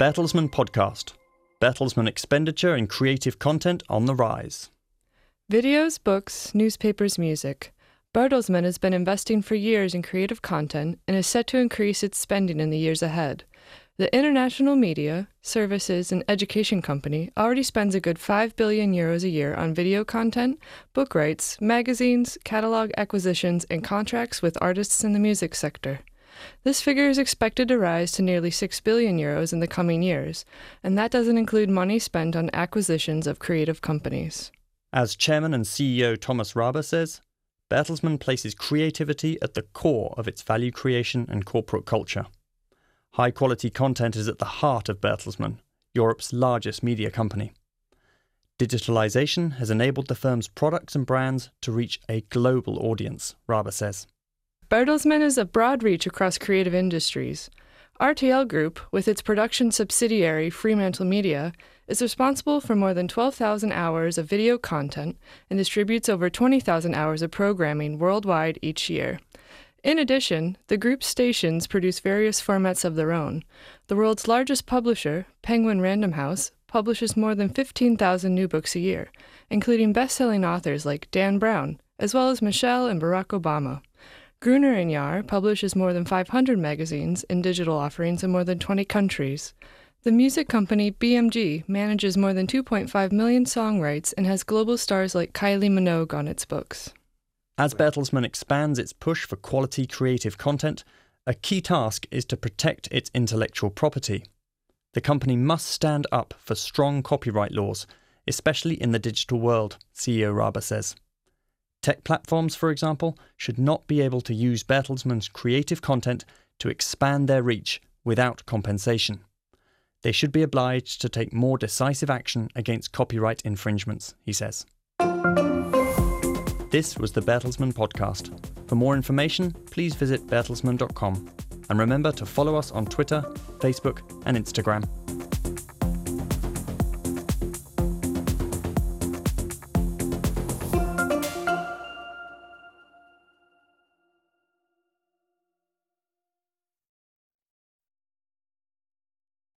Bertelsmann 0.00 0.48
Podcast 0.48 1.12
Bertelsmann 1.60 2.08
expenditure 2.08 2.74
in 2.74 2.86
creative 2.86 3.38
content 3.38 3.82
on 3.90 4.06
the 4.06 4.14
rise. 4.14 4.70
Videos, 5.52 6.02
books, 6.02 6.54
newspapers, 6.54 7.18
music. 7.18 7.74
Bertelsmann 8.14 8.64
has 8.64 8.78
been 8.78 8.94
investing 8.94 9.42
for 9.42 9.56
years 9.56 9.94
in 9.94 10.00
creative 10.00 10.40
content 10.40 10.98
and 11.06 11.18
is 11.18 11.26
set 11.26 11.46
to 11.48 11.58
increase 11.58 12.02
its 12.02 12.16
spending 12.16 12.60
in 12.60 12.70
the 12.70 12.78
years 12.78 13.02
ahead. 13.02 13.44
The 13.98 14.10
international 14.16 14.74
media, 14.74 15.28
services, 15.42 16.10
and 16.10 16.24
education 16.28 16.80
company 16.80 17.30
already 17.36 17.62
spends 17.62 17.94
a 17.94 18.00
good 18.00 18.18
5 18.18 18.56
billion 18.56 18.94
euros 18.94 19.22
a 19.22 19.28
year 19.28 19.54
on 19.54 19.74
video 19.74 20.02
content, 20.02 20.58
book 20.94 21.14
rights, 21.14 21.60
magazines, 21.60 22.38
catalog 22.42 22.90
acquisitions, 22.96 23.66
and 23.68 23.84
contracts 23.84 24.40
with 24.40 24.56
artists 24.62 25.04
in 25.04 25.12
the 25.12 25.18
music 25.18 25.54
sector. 25.54 26.00
This 26.64 26.80
figure 26.80 27.08
is 27.08 27.18
expected 27.18 27.68
to 27.68 27.78
rise 27.78 28.12
to 28.12 28.22
nearly 28.22 28.50
6 28.50 28.80
billion 28.80 29.18
euros 29.18 29.52
in 29.52 29.60
the 29.60 29.66
coming 29.66 30.02
years, 30.02 30.44
and 30.82 30.96
that 30.96 31.10
doesn't 31.10 31.38
include 31.38 31.70
money 31.70 31.98
spent 31.98 32.36
on 32.36 32.50
acquisitions 32.52 33.26
of 33.26 33.38
creative 33.38 33.80
companies. 33.80 34.50
As 34.92 35.14
chairman 35.14 35.54
and 35.54 35.64
CEO 35.64 36.20
Thomas 36.20 36.54
Rabe 36.54 36.84
says, 36.84 37.20
Bertelsmann 37.70 38.18
places 38.18 38.54
creativity 38.54 39.38
at 39.40 39.54
the 39.54 39.62
core 39.62 40.14
of 40.16 40.26
its 40.26 40.42
value 40.42 40.72
creation 40.72 41.26
and 41.30 41.46
corporate 41.46 41.86
culture. 41.86 42.26
High 43.12 43.30
quality 43.30 43.70
content 43.70 44.16
is 44.16 44.28
at 44.28 44.38
the 44.38 44.44
heart 44.44 44.88
of 44.88 45.00
Bertelsmann, 45.00 45.58
Europe's 45.94 46.32
largest 46.32 46.82
media 46.82 47.10
company. 47.10 47.52
Digitalization 48.58 49.54
has 49.54 49.70
enabled 49.70 50.08
the 50.08 50.14
firm's 50.14 50.48
products 50.48 50.94
and 50.94 51.06
brands 51.06 51.50
to 51.62 51.72
reach 51.72 52.00
a 52.08 52.20
global 52.22 52.78
audience, 52.78 53.34
Rabe 53.48 53.72
says. 53.72 54.06
Bertelsmann 54.70 55.20
has 55.20 55.36
a 55.36 55.44
broad 55.44 55.82
reach 55.82 56.06
across 56.06 56.38
creative 56.38 56.76
industries. 56.76 57.50
RTL 58.00 58.46
Group, 58.46 58.78
with 58.92 59.08
its 59.08 59.20
production 59.20 59.72
subsidiary 59.72 60.48
Fremantle 60.48 61.04
Media, 61.04 61.52
is 61.88 62.00
responsible 62.00 62.60
for 62.60 62.76
more 62.76 62.94
than 62.94 63.08
12,000 63.08 63.72
hours 63.72 64.16
of 64.16 64.28
video 64.28 64.58
content 64.58 65.18
and 65.50 65.58
distributes 65.58 66.08
over 66.08 66.30
20,000 66.30 66.94
hours 66.94 67.20
of 67.20 67.32
programming 67.32 67.98
worldwide 67.98 68.60
each 68.62 68.88
year. 68.88 69.18
In 69.82 69.98
addition, 69.98 70.56
the 70.68 70.78
group's 70.78 71.08
stations 71.08 71.66
produce 71.66 71.98
various 71.98 72.40
formats 72.40 72.84
of 72.84 72.94
their 72.94 73.10
own. 73.10 73.42
The 73.88 73.96
world's 73.96 74.28
largest 74.28 74.66
publisher, 74.66 75.26
Penguin 75.42 75.80
Random 75.80 76.12
House, 76.12 76.52
publishes 76.68 77.16
more 77.16 77.34
than 77.34 77.48
15,000 77.48 78.32
new 78.32 78.46
books 78.46 78.76
a 78.76 78.80
year, 78.80 79.10
including 79.50 79.92
best 79.92 80.14
selling 80.14 80.44
authors 80.44 80.86
like 80.86 81.10
Dan 81.10 81.40
Brown, 81.40 81.80
as 81.98 82.14
well 82.14 82.30
as 82.30 82.40
Michelle 82.40 82.86
and 82.86 83.02
Barack 83.02 83.36
Obama. 83.36 83.82
Gruner 84.40 84.72
and 84.72 84.90
Jahr 84.90 85.22
publishes 85.22 85.76
more 85.76 85.92
than 85.92 86.06
500 86.06 86.58
magazines 86.58 87.24
and 87.24 87.42
digital 87.42 87.76
offerings 87.76 88.24
in 88.24 88.30
more 88.30 88.42
than 88.42 88.58
20 88.58 88.86
countries. 88.86 89.52
The 90.02 90.12
music 90.12 90.48
company 90.48 90.92
BMG 90.92 91.68
manages 91.68 92.16
more 92.16 92.32
than 92.32 92.46
2.5 92.46 93.12
million 93.12 93.44
song 93.44 93.82
rights 93.82 94.14
and 94.14 94.26
has 94.26 94.42
global 94.42 94.78
stars 94.78 95.14
like 95.14 95.34
Kylie 95.34 95.70
Minogue 95.70 96.14
on 96.14 96.26
its 96.26 96.46
books. 96.46 96.94
As 97.58 97.74
Bertelsmann 97.74 98.24
expands 98.24 98.78
its 98.78 98.94
push 98.94 99.26
for 99.26 99.36
quality 99.36 99.86
creative 99.86 100.38
content, 100.38 100.84
a 101.26 101.34
key 101.34 101.60
task 101.60 102.06
is 102.10 102.24
to 102.24 102.36
protect 102.38 102.88
its 102.90 103.10
intellectual 103.12 103.68
property. 103.68 104.24
The 104.94 105.02
company 105.02 105.36
must 105.36 105.66
stand 105.66 106.06
up 106.10 106.32
for 106.38 106.54
strong 106.54 107.02
copyright 107.02 107.52
laws, 107.52 107.86
especially 108.26 108.80
in 108.80 108.92
the 108.92 108.98
digital 108.98 109.38
world, 109.38 109.76
CEO 109.94 110.32
Rabe 110.34 110.62
says. 110.62 110.96
Tech 111.82 112.04
platforms, 112.04 112.54
for 112.54 112.70
example, 112.70 113.18
should 113.36 113.58
not 113.58 113.86
be 113.86 114.00
able 114.02 114.20
to 114.22 114.34
use 114.34 114.62
Bertelsmann's 114.62 115.28
creative 115.28 115.80
content 115.80 116.24
to 116.58 116.68
expand 116.68 117.26
their 117.28 117.42
reach 117.42 117.80
without 118.04 118.44
compensation. 118.44 119.20
They 120.02 120.12
should 120.12 120.32
be 120.32 120.42
obliged 120.42 121.00
to 121.00 121.08
take 121.08 121.32
more 121.32 121.58
decisive 121.58 122.10
action 122.10 122.48
against 122.54 122.92
copyright 122.92 123.42
infringements, 123.42 124.14
he 124.24 124.32
says. 124.32 124.66
This 126.70 126.96
was 126.98 127.12
the 127.12 127.22
Bertelsmann 127.22 127.72
podcast. 127.72 128.30
For 128.68 128.76
more 128.76 128.94
information, 128.94 129.52
please 129.70 129.94
visit 129.94 130.26
bertelsmann.com. 130.26 131.30
And 131.68 131.78
remember 131.78 132.12
to 132.12 132.26
follow 132.26 132.56
us 132.56 132.70
on 132.72 132.86
Twitter, 132.86 133.22
Facebook, 133.58 134.00
and 134.26 134.36
Instagram. 134.36 134.88